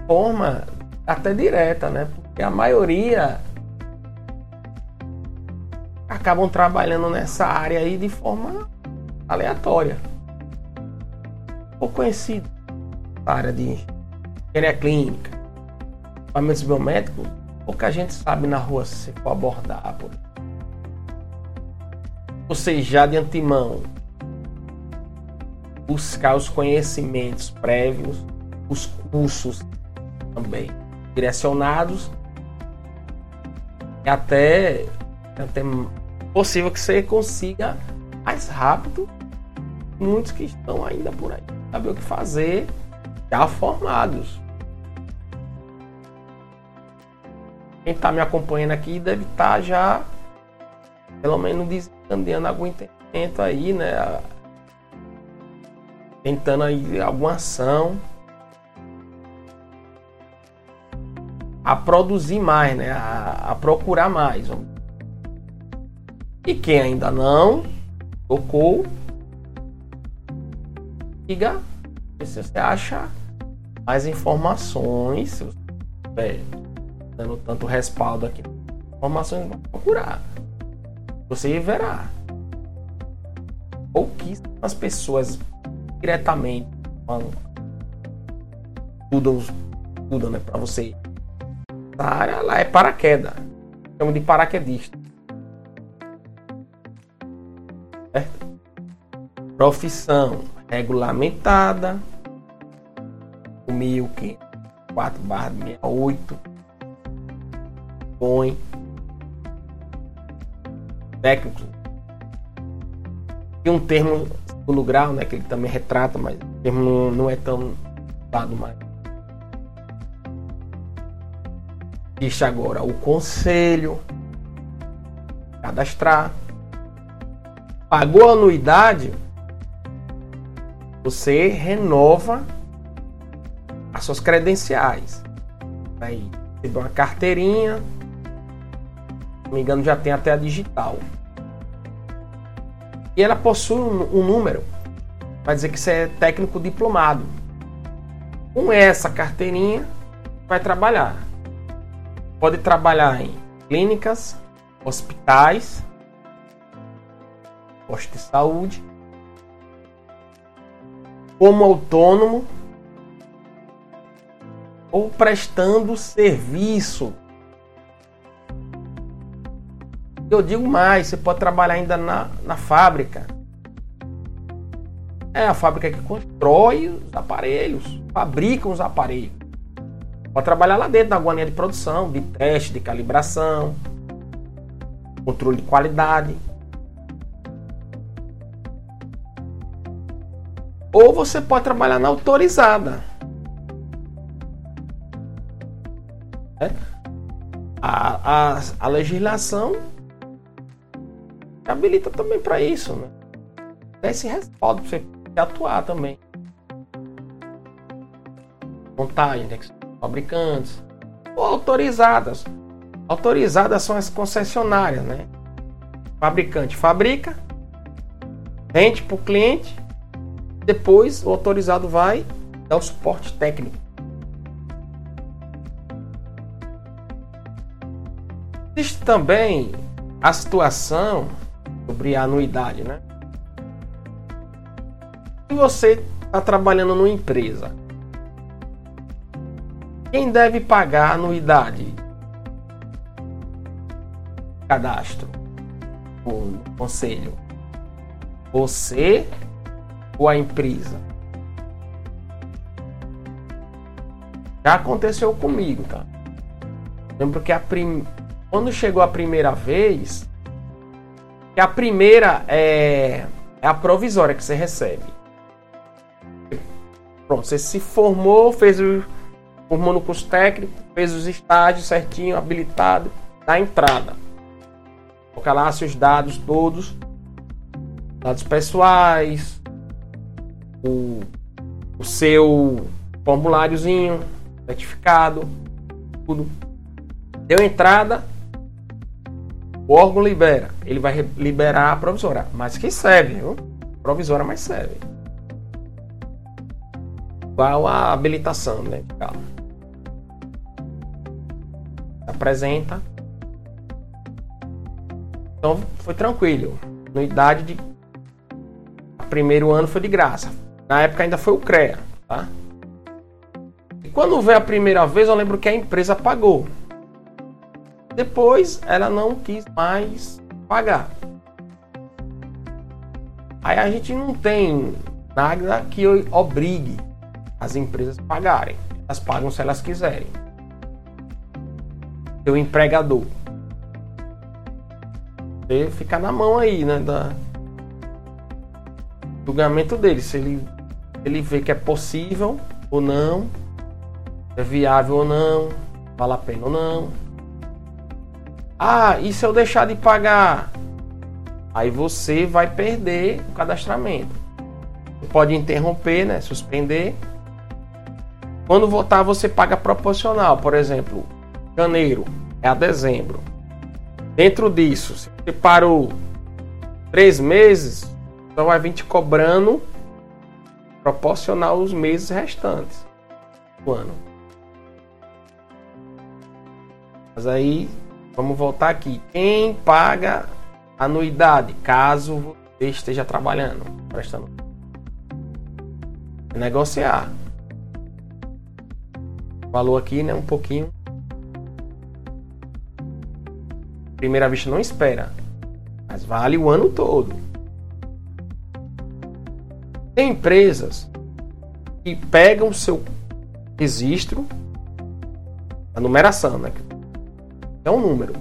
forma 0.06 0.68
até 1.08 1.34
direta, 1.34 1.90
né? 1.90 2.10
Porque 2.24 2.44
a 2.44 2.50
maioria 2.50 3.40
acabam 6.10 6.50
trabalhando 6.50 7.10
nessa 7.10 7.46
área 7.46 7.80
aí 7.80 7.98
de 7.98 8.10
forma 8.10 8.70
aleatória. 9.26 9.98
Pouco 11.80 11.96
conhecido 11.96 12.50
a 13.26 13.36
área 13.36 13.54
de 13.54 13.90
engenharia 14.54 14.78
clínica, 14.78 15.32
equipamentos 16.24 16.62
biomédicos, 16.62 17.28
pouca 17.66 17.92
gente 17.92 18.14
sabe 18.14 18.48
na 18.48 18.58
rua 18.58 18.86
se 18.86 19.12
for 19.24 19.32
abordar. 19.32 19.96
Por... 19.98 20.12
Você 22.48 22.82
já 22.82 23.06
de 23.06 23.18
antemão 23.18 23.82
buscar 25.88 26.36
os 26.36 26.48
conhecimentos 26.48 27.50
prévios, 27.50 28.26
os 28.70 28.86
cursos 29.10 29.62
também 30.34 30.70
direcionados 31.14 32.10
e 34.06 34.10
até, 34.10 34.86
até 35.36 35.62
possível 36.34 36.72
que 36.72 36.80
você 36.80 37.04
consiga 37.04 37.78
mais 38.24 38.48
rápido. 38.48 39.08
Muitos 40.00 40.32
que 40.32 40.46
estão 40.46 40.84
ainda 40.84 41.12
por 41.12 41.32
aí, 41.32 41.44
saber 41.72 41.90
o 41.90 41.96
que 41.96 42.02
fazer, 42.02 42.68
já 43.30 43.48
formados. 43.48 44.41
Quem 47.92 47.98
está 47.98 48.10
me 48.10 48.22
acompanhando 48.22 48.72
aqui 48.72 49.02
deve 49.02 49.24
estar 49.24 49.56
tá 49.56 49.62
já, 49.62 50.02
pelo 51.22 51.38
menos, 51.38 51.68
desencadeando 51.68 52.48
algum 52.48 52.66
entendimento 52.66 53.42
aí, 53.42 53.74
né? 53.74 54.22
Tentando 56.24 56.64
aí 56.64 57.02
alguma 57.02 57.34
ação 57.34 58.00
a 61.66 61.76
produzir 61.76 62.40
mais, 62.40 62.78
né? 62.78 62.94
A, 62.94 63.50
a 63.50 63.56
procurar 63.56 64.10
mais. 64.10 64.48
E 66.48 66.56
quem 66.56 66.80
ainda 66.80 67.12
não 67.12 67.66
tocou, 68.26 68.86
diga 71.28 71.60
se 72.24 72.42
você 72.42 72.58
acha 72.58 73.10
mais 73.86 74.06
informações, 74.06 75.32
se 75.32 75.44
você 75.44 76.40
dando 77.16 77.38
tanto 77.38 77.66
respaldo 77.66 78.26
aqui, 78.26 78.44
informações 78.96 79.48
vão 79.48 79.60
procurar. 79.60 80.22
Você 81.30 81.60
verá. 81.60 82.10
Pouquíssimas 83.94 84.74
pessoas 84.74 85.40
diretamente 86.00 86.68
estudam, 89.04 89.40
estudam 90.04 90.30
né, 90.30 90.40
para 90.40 90.58
você. 90.58 90.96
Essa 91.94 92.04
área 92.04 92.42
lá 92.42 92.60
é 92.60 92.66
paraquedas. 92.66 93.34
Chama 93.98 94.14
de 94.14 94.20
paraquedista. 94.22 95.02
Profissão 99.62 100.42
regulamentada, 100.68 102.00
1004 103.68 105.22
barra 105.22 105.52
68. 105.52 106.51
Põe. 108.22 108.56
Técnico. 111.24 111.60
E 113.66 113.70
um 113.72 113.80
termo 113.80 114.28
segundo 114.46 114.84
grau, 114.84 115.12
né? 115.12 115.26
Que 115.26 115.38
ele 115.38 115.44
também 115.46 115.72
retrata, 115.72 116.20
mas 116.20 116.36
o 116.36 116.62
termo 116.62 116.84
não, 116.84 117.12
não 117.12 117.30
é 117.32 117.36
tão 117.36 117.74
dado 118.30 118.56
mais. 118.56 118.76
Existe 122.20 122.44
agora 122.44 122.84
o 122.84 122.94
conselho 122.94 124.00
cadastrar. 125.60 126.32
Pagou 127.90 128.30
a 128.30 128.34
anuidade, 128.34 129.12
você 131.04 131.48
renova 131.48 132.44
as 133.92 134.04
suas 134.04 134.20
credenciais. 134.20 135.24
Aí, 136.00 136.30
você 136.62 136.78
uma 136.78 136.90
carteirinha, 136.90 137.82
não 139.52 139.58
me 139.58 139.62
engano, 139.62 139.84
já 139.84 139.98
tem 139.98 140.14
até 140.14 140.32
a 140.32 140.38
digital. 140.38 140.98
E 143.18 143.22
ela 143.22 143.36
possui 143.36 143.78
um, 143.78 144.20
um 144.20 144.26
número 144.26 144.64
para 145.44 145.54
dizer 145.54 145.70
que 145.70 145.80
você 145.80 145.92
é 145.92 146.08
técnico 146.08 146.58
diplomado. 146.58 147.26
Com 148.54 148.72
essa 148.72 149.10
carteirinha, 149.10 149.86
vai 150.48 150.60
trabalhar. 150.60 151.18
Pode 152.40 152.60
trabalhar 152.60 153.22
em 153.22 153.36
clínicas, 153.68 154.38
hospitais, 154.86 155.84
postos 157.88 158.22
de 158.22 158.28
saúde, 158.30 158.84
como 161.38 161.64
autônomo, 161.66 162.46
ou 164.92 165.10
prestando 165.10 165.98
serviço. 165.98 167.14
Eu 170.32 170.42
digo 170.42 170.66
mais, 170.66 171.08
você 171.08 171.18
pode 171.18 171.40
trabalhar 171.40 171.74
ainda 171.74 171.98
na, 171.98 172.30
na 172.46 172.56
fábrica. 172.56 173.28
É 175.34 175.46
a 175.46 175.54
fábrica 175.54 175.92
que 175.92 176.02
constrói 176.04 176.88
os 176.88 177.14
aparelhos, 177.14 178.02
fabrica 178.14 178.70
os 178.70 178.80
aparelhos. 178.80 179.34
Pode 180.34 180.46
trabalhar 180.46 180.78
lá 180.78 180.88
dentro 180.88 181.10
na 181.10 181.18
guaninha 181.18 181.46
de 181.46 181.52
produção, 181.52 182.10
de 182.10 182.22
teste, 182.22 182.72
de 182.72 182.80
calibração, 182.80 183.76
controle 185.26 185.58
de 185.58 185.64
qualidade. 185.64 186.34
Ou 190.94 191.14
você 191.14 191.42
pode 191.42 191.66
trabalhar 191.66 192.00
na 192.00 192.08
autorizada. 192.08 193.04
É? 196.58 196.72
A, 197.82 198.54
a, 198.56 198.62
a 198.80 198.88
legislação 198.88 199.92
habilita 201.72 202.10
também 202.10 202.40
para 202.40 202.62
isso, 202.62 202.94
né? 202.94 203.08
Esse 204.04 204.28
respaldo 204.28 204.82
para 204.82 204.90
você 204.90 205.06
atuar 205.36 205.84
também. 205.84 206.20
Montagem, 208.98 209.48
né? 209.48 209.58
fabricantes 210.00 210.84
ou 211.36 211.44
autorizadas. 211.44 212.44
Autorizadas 213.08 213.84
são 213.84 213.96
as 213.96 214.10
concessionárias, 214.10 215.04
né? 215.04 215.28
fabricante 216.20 216.76
fabrica, 216.76 217.36
vende 218.72 219.02
para 219.02 219.16
o 219.16 219.18
cliente 219.18 219.76
depois 220.66 221.26
o 221.26 221.30
autorizado 221.30 221.88
vai 221.88 222.26
dar 222.68 222.78
o 222.78 222.82
suporte 222.82 223.34
técnico. 223.34 223.76
Existe 228.76 229.04
também 229.04 229.72
a 230.22 230.32
situação 230.32 231.28
sobre 231.86 232.16
a 232.16 232.24
anuidade, 232.24 232.84
né? 232.84 233.00
Se 235.50 235.56
você 235.56 236.04
está 236.26 236.40
trabalhando 236.40 236.96
numa 236.96 237.10
empresa, 237.10 237.76
quem 240.12 240.32
deve 240.32 240.60
pagar 240.60 241.12
a 241.12 241.14
anuidade? 241.14 241.94
Cadastro. 244.68 245.28
O 246.26 246.58
conselho. 246.78 247.34
Você 248.54 249.28
ou 250.18 250.28
a 250.28 250.38
empresa. 250.38 251.00
Já 254.64 254.76
aconteceu 254.76 255.34
comigo, 255.34 255.84
tá? 255.84 256.06
Lembro 257.18 257.42
que 257.42 257.52
a 257.52 257.60
prim... 257.60 258.06
quando 258.50 258.72
chegou 258.72 259.02
a 259.02 259.08
primeira 259.08 259.52
vez, 259.52 260.30
que 261.54 261.60
a 261.60 261.68
primeira 261.68 262.44
é, 262.48 263.26
é 263.62 263.68
a 263.68 263.74
provisória 263.74 264.36
que 264.36 264.44
você 264.44 264.56
recebe. 264.56 265.04
Pronto, 267.28 267.48
você 267.48 267.58
se 267.58 267.80
formou, 267.80 268.52
fez 268.52 268.80
o 268.80 269.04
formou 269.72 269.94
no 269.94 270.02
curso 270.02 270.28
técnico, 270.28 270.74
fez 270.94 271.14
os 271.14 271.28
estágios 271.28 271.86
certinho, 271.86 272.36
habilitado, 272.36 273.10
na 273.48 273.58
entrada. 273.58 274.18
Coloca 275.34 275.54
lá 275.54 275.72
seus 275.72 275.96
dados 275.96 276.38
todos, 276.38 276.94
dados 278.20 278.44
pessoais, 278.44 279.62
o, 280.86 281.22
o 281.98 282.04
seu 282.04 282.86
formuláriozinho, 283.24 284.20
certificado, 284.66 285.48
tudo. 286.26 286.50
Deu 287.48 287.64
entrada, 287.64 288.26
o 289.92 289.94
órgão 289.94 290.24
libera. 290.24 290.70
Ele 290.86 291.02
vai 291.02 291.22
liberar 291.36 291.92
a 291.92 291.96
provisória. 291.98 292.48
Mas 292.54 292.78
que 292.78 292.90
serve, 292.90 293.34
viu? 293.34 293.58
Provisória, 294.02 294.46
mas 294.46 294.62
serve. 294.62 294.96
Igual 297.44 297.86
a 297.86 298.14
habilitação, 298.14 298.84
né? 298.84 299.04
Apresenta. 302.26 303.02
Então 305.58 305.82
foi 305.98 306.14
tranquilo. 306.14 306.80
Anuidade 307.10 307.64
de. 307.64 307.78
Primeiro 309.30 309.72
ano 309.72 309.90
foi 309.90 310.00
de 310.00 310.08
graça. 310.08 310.52
Na 310.88 311.02
época 311.02 311.24
ainda 311.24 311.38
foi 311.38 311.54
o 311.54 311.58
CREA, 311.58 312.00
tá? 312.30 312.48
E 314.06 314.10
quando 314.10 314.42
veio 314.42 314.58
a 314.58 314.62
primeira 314.62 315.06
vez, 315.06 315.28
eu 315.28 315.36
lembro 315.36 315.58
que 315.58 315.68
a 315.68 315.76
empresa 315.76 316.16
pagou. 316.16 316.66
Depois 318.16 318.82
ela 318.86 319.10
não 319.10 319.36
quis 319.36 319.66
mais 319.76 320.42
pagar. 320.68 321.10
Aí 323.64 323.78
a 323.78 323.90
gente 323.90 324.14
não 324.14 324.34
tem 324.34 324.96
nada 325.36 325.82
que 325.90 326.06
obrigue 326.32 326.98
as 327.60 327.76
empresas 327.76 328.18
a 328.18 328.24
pagarem. 328.24 328.76
Elas 329.08 329.20
pagam 329.20 329.52
se 329.52 329.62
elas 329.62 329.82
quiserem. 329.82 330.28
Seu 332.44 332.58
empregador. 332.58 333.24
Você 335.68 335.90
fica 335.92 336.18
na 336.18 336.32
mão 336.32 336.58
aí, 336.58 336.84
né? 336.84 337.00
Da 337.00 337.32
julgamento 339.46 339.96
dele. 339.96 340.22
Se 340.22 340.38
ele 340.38 340.68
ele 341.24 341.42
vê 341.42 341.62
que 341.62 341.72
é 341.72 341.76
possível 341.76 342.60
ou 342.90 343.00
não, 343.00 343.48
é 344.56 344.64
viável 344.64 345.18
ou 345.18 345.26
não, 345.26 345.70
vale 346.18 346.34
a 346.34 346.38
pena 346.38 346.66
ou 346.66 346.72
não. 346.72 347.10
Ah, 348.84 349.20
e 349.20 349.32
se 349.32 349.46
eu 349.46 349.54
deixar 349.54 349.86
de 349.86 349.94
pagar? 349.94 350.72
Aí 351.72 351.92
você 351.92 352.48
vai 352.48 352.68
perder 352.68 353.40
o 353.50 353.52
cadastramento. 353.52 354.34
Você 355.20 355.28
pode 355.28 355.54
interromper, 355.54 356.26
né? 356.26 356.42
Suspender. 356.42 357.16
Quando 358.66 358.88
votar, 358.88 359.24
você 359.24 359.48
paga 359.48 359.78
proporcional. 359.78 360.58
Por 360.58 360.74
exemplo, 360.74 361.28
janeiro 361.78 362.26
é 362.60 362.70
a 362.70 362.74
dezembro. 362.74 363.40
Dentro 364.36 364.68
disso, 364.68 365.16
se 365.16 365.30
você 365.30 365.52
parou 365.52 366.12
três 367.12 367.40
meses, 367.40 368.12
só 368.56 368.64
vai 368.64 368.80
vir 368.80 368.94
te 368.94 369.04
cobrando 369.04 369.80
proporcional 371.04 371.78
os 371.78 371.94
meses 371.94 372.30
restantes 372.30 373.06
do 373.86 373.94
ano. 373.94 374.14
Mas 377.36 377.46
aí, 377.46 377.88
vamos 378.36 378.58
voltar 378.58 378.90
aqui. 378.90 379.22
Quem 379.32 379.74
paga 379.74 380.46
anuidade, 380.98 381.74
caso 381.84 382.56
você 382.80 382.90
esteja 382.90 383.26
trabalhando, 383.26 383.84
prestando? 384.10 384.50
Negociar. 386.56 387.32
Falou 389.72 389.98
aqui, 389.98 390.22
né? 390.22 390.34
Um 390.34 390.42
pouquinho. 390.42 390.90
Primeira 394.18 394.50
vista 394.50 394.70
não 394.70 394.80
espera, 394.80 395.32
mas 396.08 396.24
vale 396.24 396.58
o 396.58 396.70
ano 396.70 396.90
todo. 396.90 397.34
Tem 400.14 400.32
empresas 400.32 401.10
que 402.04 402.16
pegam 402.16 402.68
o 402.68 402.74
seu 402.74 403.04
registro, 403.80 404.46
a 405.96 406.00
numeração, 406.00 406.58
né? 406.58 406.72
É 407.84 407.92
um 407.92 408.00
número. 408.00 408.34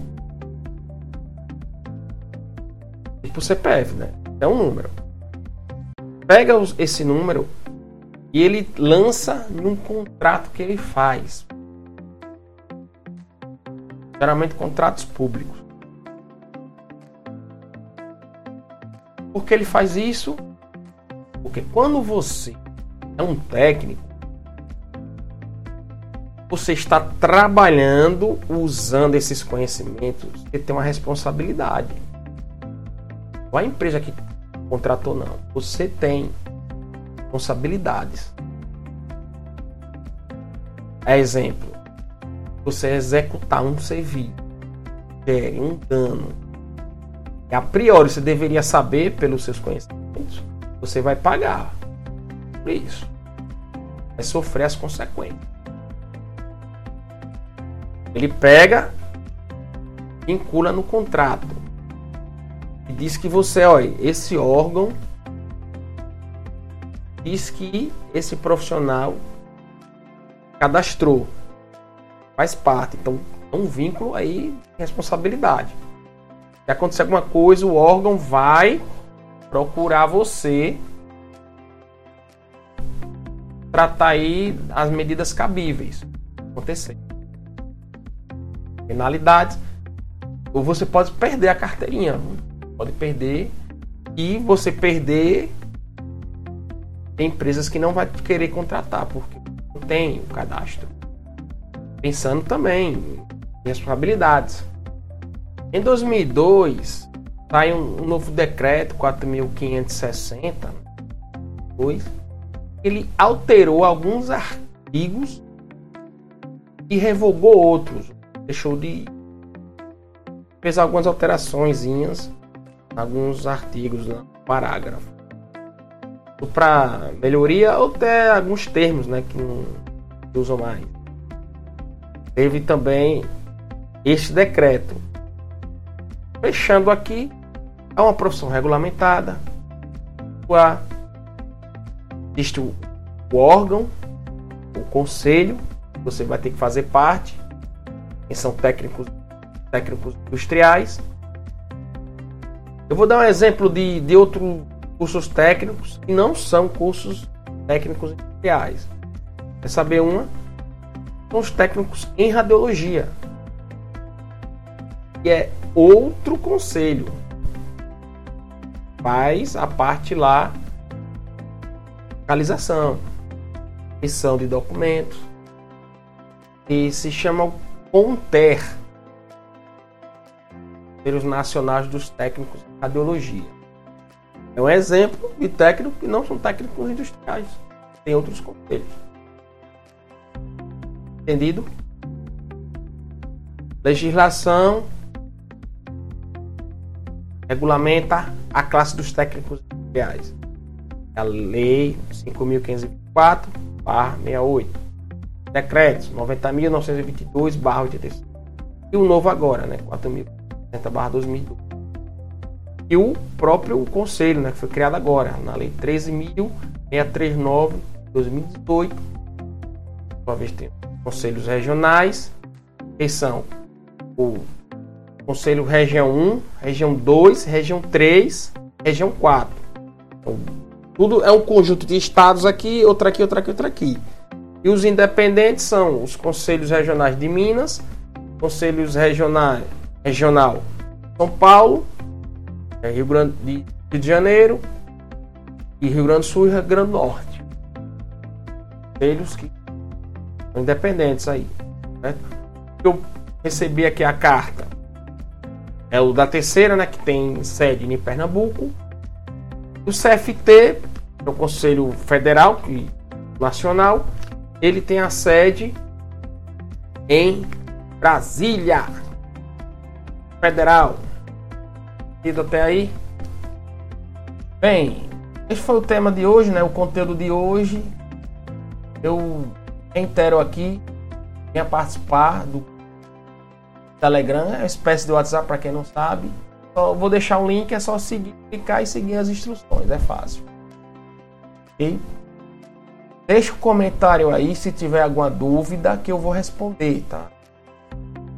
Tipo 3.23 3.41
CPF, 3.41 3.95
né? 3.95 4.13
É 4.41 4.47
um 4.47 4.57
número. 4.57 4.91
Pega 6.27 6.55
esse 6.79 7.05
número 7.05 7.49
e 8.33 8.43
ele 8.43 8.69
lança 8.79 9.47
num 9.51 9.75
contrato 9.75 10.51
que 10.51 10.63
ele 10.63 10.77
faz. 10.77 11.47
Geralmente 14.19 14.55
contratos 14.55 15.05
públicos. 15.05 15.59
Porque 19.33 19.55
ele 19.55 19.65
faz 19.65 19.97
isso 19.97 20.37
porque 21.43 21.63
quando 21.73 22.01
você 22.03 22.55
é 23.17 23.23
um 23.23 23.35
técnico, 23.35 24.03
você 26.51 26.73
está 26.73 27.01
trabalhando 27.01 28.39
usando 28.49 29.15
esses 29.15 29.43
conhecimentos, 29.43 30.29
você 30.51 30.59
tem 30.59 30.77
uma 30.77 30.83
responsabilidade. 30.83 31.95
Não 33.51 33.59
é 33.59 33.63
a 33.63 33.67
empresa 33.67 34.01
que 34.01 34.13
contratou, 34.69 35.15
não. 35.15 35.39
Você 35.55 35.89
tem 35.89 36.31
responsabilidades. 37.17 38.35
É 41.07 41.19
exemplo, 41.19 41.71
você 42.65 42.89
executar 42.89 43.65
um 43.65 43.79
serviço, 43.79 44.35
gere 45.27 45.59
um 45.59 45.79
dano. 45.89 46.29
E 47.51 47.55
a 47.55 47.63
priori 47.63 48.11
você 48.11 48.21
deveria 48.21 48.63
saber 48.63 49.17
pelos 49.17 49.45
seus 49.45 49.59
conhecimentos 49.59 50.01
você 50.81 51.03
vai 51.03 51.15
pagar 51.15 51.75
por 52.63 52.73
isso. 52.73 53.07
Vai 54.17 54.25
sofrer 54.25 54.65
as 54.65 54.75
consequências. 54.75 55.50
Ele 58.15 58.29
pega, 58.29 58.93
vincula 60.27 60.73
no 60.73 60.83
contrato 60.83 61.47
e 62.89 62.93
diz 62.93 63.17
que 63.17 63.29
você, 63.29 63.65
olha, 63.65 63.95
esse 64.01 64.37
órgão 64.37 64.93
diz 67.23 67.51
que 67.51 67.93
esse 68.15 68.37
profissional 68.37 69.15
cadastrou, 70.59 71.27
faz 72.37 72.55
parte. 72.55 72.97
Então, 73.01 73.19
é 73.53 73.57
um 73.57 73.65
vínculo 73.65 74.15
aí 74.15 74.51
de 74.51 74.79
responsabilidade. 74.79 75.75
Se 76.65 76.71
acontecer 76.71 77.03
alguma 77.03 77.23
coisa, 77.23 77.67
o 77.67 77.75
órgão 77.75 78.17
vai 78.17 78.81
procurar 79.51 80.07
você 80.07 80.77
tratar 83.73 84.09
aí 84.09 84.59
as 84.71 84.91
medidas 84.91 85.33
cabíveis. 85.33 86.05
Acontecer. 86.53 86.97
Penalidades. 88.91 89.57
Ou 90.53 90.65
você 90.65 90.85
pode 90.85 91.13
perder 91.13 91.49
a 91.49 91.55
carteirinha. 91.55 92.19
Pode 92.77 92.93
perder. 92.93 93.51
E 94.17 94.39
você 94.39 94.73
perder 94.73 95.53
tem 97.17 97.29
empresas 97.29 97.69
que 97.69 97.79
não 97.79 97.93
vai 97.93 98.07
querer 98.07 98.49
contratar 98.49 99.07
porque 99.07 99.37
não 99.75 99.81
tem 99.83 100.19
o 100.19 100.35
cadastro. 100.35 100.89
Pensando 102.03 102.43
também 102.43 102.95
em 102.95 103.69
responsabilidades. 103.69 104.65
Em 105.73 105.81
2002, 105.81 107.09
sai 107.51 107.73
um, 107.73 108.03
um 108.03 108.07
novo 108.07 108.31
decreto 108.33 108.95
4560 108.97 110.81
dois, 111.81 112.05
ele 112.85 113.09
alterou 113.17 113.85
alguns 113.85 114.29
artigos 114.31 115.43
e 116.89 116.99
revogou 116.99 117.57
outros. 117.57 118.13
Deixou 118.51 118.77
de 118.77 119.05
fez 120.61 120.77
algumas 120.77 121.07
alterações 121.07 121.85
em 121.85 122.05
alguns 122.97 123.47
artigos 123.47 124.09
no 124.09 124.25
parágrafo 124.45 125.09
para 126.53 127.13
melhoria 127.23 127.79
ou 127.79 127.95
até 127.95 128.29
alguns 128.29 128.67
termos 128.67 129.07
né, 129.07 129.23
que 129.29 129.39
não 129.39 129.65
usam 130.35 130.59
mais. 130.59 130.85
Teve 132.35 132.61
também 132.61 133.25
este 134.05 134.33
decreto. 134.33 134.97
Fechando 136.41 136.91
aqui, 136.91 137.31
é 137.95 138.03
uma 138.03 138.15
profissão 138.15 138.49
regulamentada. 138.49 139.39
Existe 142.37 142.59
o 142.59 142.75
órgão, 143.33 143.89
o 144.77 144.81
conselho, 144.91 145.57
você 146.03 146.25
vai 146.25 146.39
ter 146.39 146.51
que 146.51 146.57
fazer 146.57 146.83
parte, 146.87 147.40
que 148.31 148.35
são 148.37 148.53
técnicos, 148.53 149.09
técnicos 149.73 150.15
industriais. 150.29 151.01
Eu 152.89 152.95
vou 152.95 153.05
dar 153.05 153.19
um 153.19 153.25
exemplo 153.25 153.69
de, 153.69 153.99
de 153.99 154.17
outro 154.17 154.65
cursos 154.97 155.27
técnicos 155.27 155.99
que 155.99 156.13
não 156.13 156.33
são 156.33 156.69
cursos 156.69 157.29
técnicos 157.67 158.13
industriais. 158.13 158.89
Quer 159.61 159.69
saber 159.69 160.01
uma? 160.01 160.29
São 161.29 161.41
os 161.41 161.51
técnicos 161.51 162.07
em 162.17 162.31
radiologia. 162.31 163.09
Que 165.25 165.31
é 165.31 165.51
outro 165.75 166.39
conselho. 166.39 167.07
Faz 169.03 169.57
a 169.57 169.67
parte 169.67 170.15
lá 170.15 170.53
localização, 172.21 172.97
emissão 174.01 174.37
de 174.37 174.47
documentos 174.47 175.19
e 176.69 176.93
se 176.93 177.11
chama 177.11 177.53
CONTER, 177.91 178.61
pelos 181.03 181.25
nacionais 181.25 181.89
dos 181.89 182.09
técnicos 182.11 182.61
em 182.61 182.81
radiologia. 182.81 183.61
É 184.55 184.63
um 184.63 184.69
exemplo 184.69 185.33
de 185.39 185.49
técnico 185.49 185.99
que 185.99 186.07
não 186.07 186.25
são 186.25 186.39
técnicos 186.39 186.91
industriais. 186.91 187.47
Tem 188.05 188.15
outros 188.15 188.41
conselhos. 188.41 188.89
Entendido? 191.23 191.65
Legislação 193.83 194.85
regulamenta 197.49 198.33
a 198.53 198.63
classe 198.63 198.97
dos 198.97 199.13
técnicos 199.13 199.61
industriais. 199.73 200.35
É 201.17 201.21
a 201.21 201.23
Lei 201.25 201.99
5.524, 202.13 203.47
68. 204.25 204.80
Decretos 205.53 206.11
90.922, 206.13 207.83
85. 207.83 208.27
E 208.93 208.97
o 208.97 209.05
novo 209.05 209.29
agora, 209.29 209.67
né? 209.67 209.79
4.060, 209.79 211.11
2012 211.11 211.71
e 212.91 212.97
o 212.97 213.15
próprio 213.37 213.79
conselho, 213.87 214.41
né, 214.41 214.51
que 214.51 214.59
foi 214.59 214.69
criado 214.69 214.97
agora, 214.97 215.37
na 215.45 215.55
Lei 215.55 215.73
13.639 215.81 217.71
de 218.07 218.13
2018. 218.13 218.97
Uma 220.27 220.35
vez 220.35 220.51
tem 220.51 220.69
conselhos 221.05 221.47
regionais, 221.47 222.33
que 222.99 223.09
são 223.09 223.45
o 224.17 224.39
Conselho 225.25 225.63
Região 225.63 226.11
1, 226.11 226.43
Região 226.61 226.93
2, 226.93 227.45
Região 227.45 227.81
3, 227.81 228.53
Região 228.85 229.13
4. 229.13 229.49
Então, 230.21 230.37
tudo 230.93 231.23
é 231.23 231.31
um 231.31 231.43
conjunto 231.43 231.87
de 231.87 231.97
estados 231.97 232.45
aqui, 232.45 232.85
outra 232.85 233.11
aqui, 233.11 233.23
outra 233.23 233.39
aqui, 233.39 233.51
outra 233.51 233.69
aqui. 233.69 233.97
E 234.63 234.69
os 234.69 234.85
independentes 234.85 235.65
são 235.65 236.03
os 236.03 236.17
conselhos 236.17 236.71
regionais 236.71 237.19
de 237.19 237.29
Minas, 237.29 237.81
conselhos 238.39 238.95
regionais, 238.95 239.65
regional 240.05 240.63
São 241.17 241.29
Paulo, 241.29 241.87
é 242.83 242.91
Rio 242.91 243.07
Grande 243.07 243.35
de, 243.43 243.53
Rio 243.91 244.01
de 244.01 244.07
Janeiro 244.07 244.61
e 245.81 245.89
Rio 245.89 246.05
Grande 246.05 246.21
do 246.21 246.27
Sul 246.27 246.49
e 246.49 246.51
Rio 246.51 246.63
Grande 246.63 246.91
do 246.91 246.99
Norte. 246.99 247.45
Eles 249.01 249.35
que 249.37 249.51
são 250.53 250.63
independentes 250.63 251.29
aí. 251.29 251.47
Né? 252.03 252.15
Eu 252.83 253.01
recebi 253.43 253.87
aqui 253.87 254.05
a 254.05 254.13
carta. 254.13 254.67
É 255.91 256.01
o 256.01 256.13
da 256.13 256.27
terceira, 256.27 256.77
né, 256.77 256.87
que 256.87 256.99
tem 256.99 257.43
sede 257.43 257.85
em 257.85 257.99
Pernambuco. 257.99 258.71
O 259.85 259.91
CFT, 259.91 260.79
é 261.25 261.29
o 261.29 261.33
Conselho 261.33 261.91
Federal 262.07 262.57
que, 262.57 262.89
Nacional, 263.41 264.07
ele 264.61 264.81
tem 264.81 265.01
a 265.01 265.11
sede 265.11 265.75
em 267.09 267.45
Brasília 267.99 268.85
Federal 270.41 270.97
ido 272.25 272.43
até 272.43 272.63
aí? 272.63 272.93
Bem, 274.61 275.09
esse 275.49 275.61
foi 275.61 275.77
o 275.77 275.83
tema 275.83 276.13
de 276.13 276.27
hoje, 276.27 276.51
né? 276.51 276.63
O 276.63 276.69
conteúdo 276.69 277.15
de 277.15 277.31
hoje. 277.31 277.83
Eu 279.03 279.47
reitero 279.95 280.39
aqui, 280.39 280.81
venha 281.53 281.65
participar 281.65 282.45
do 282.45 282.65
Telegram, 283.99 284.53
é 284.53 284.59
uma 284.59 284.67
espécie 284.67 285.07
de 285.07 285.13
WhatsApp 285.13 285.47
para 285.47 285.57
quem 285.57 285.73
não 285.73 285.85
sabe. 285.85 286.31
Só 286.75 286.93
vou 286.95 287.09
deixar 287.09 287.39
um 287.39 287.47
link, 287.47 287.73
é 287.73 287.81
só 287.81 287.99
seguir, 287.99 288.35
clicar 288.51 288.83
e 288.83 288.87
seguir 288.87 289.17
as 289.17 289.29
instruções, 289.29 289.91
é 289.91 289.99
fácil. 289.99 290.45
Ok? 291.73 291.99
Deixa 293.31 293.53
o 293.53 293.55
um 293.55 293.59
comentário 293.59 294.35
aí 294.35 294.57
se 294.57 294.73
tiver 294.73 295.03
alguma 295.03 295.31
dúvida 295.31 295.97
que 295.97 296.11
eu 296.11 296.19
vou 296.19 296.33
responder, 296.33 297.07
tá? 297.09 297.29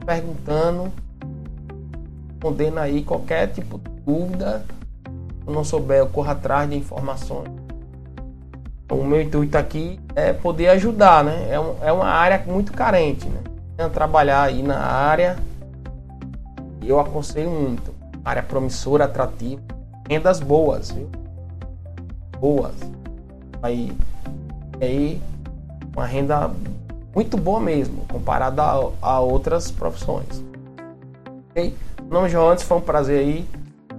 Perguntando 0.05 0.93
respondendo 2.28 2.76
aí 2.76 3.03
qualquer 3.03 3.47
tipo 3.47 3.78
de 3.78 3.88
dúvida. 4.05 4.66
Se 5.07 5.47
eu 5.47 5.55
não 5.55 5.64
souber, 5.64 5.97
eu 5.97 6.09
corro 6.09 6.30
atrás 6.30 6.68
de 6.68 6.76
informações. 6.76 7.49
Então, 8.84 8.99
o 8.99 9.05
meu 9.07 9.22
intuito 9.22 9.57
aqui 9.57 9.99
é 10.14 10.34
poder 10.34 10.68
ajudar, 10.68 11.24
né? 11.24 11.49
É, 11.51 11.59
um, 11.59 11.74
é 11.80 11.90
uma 11.90 12.09
área 12.09 12.45
muito 12.47 12.70
carente, 12.74 13.26
né? 13.26 13.88
Trabalhar 13.95 14.43
aí 14.43 14.62
na 14.62 14.76
área, 14.78 15.38
eu 16.82 17.01
aconselho 17.01 17.51
muito. 17.51 17.95
Área 18.22 18.43
promissora, 18.43 19.07
atrativa, 19.07 19.62
rendas 20.07 20.38
boas, 20.38 20.90
viu? 20.90 21.09
Boas. 22.38 22.74
Aí, 23.62 23.90
aí 24.85 25.20
uma 25.95 26.07
renda 26.07 26.51
muito 27.14 27.37
boa 27.37 27.61
mesmo, 27.61 28.05
comparada 28.11 28.62
a, 29.01 29.20
outras 29.20 29.70
profissões. 29.70 30.43
Ok? 31.51 31.74
Meu 32.03 32.11
nome 32.11 32.26
é 32.28 32.30
João 32.30 32.51
Antes, 32.51 32.64
foi 32.64 32.78
um 32.78 32.80
prazer 32.80 33.20
aí. 33.20 33.49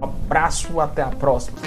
Um 0.00 0.04
abraço, 0.04 0.80
até 0.80 1.02
a 1.02 1.08
próxima. 1.08 1.58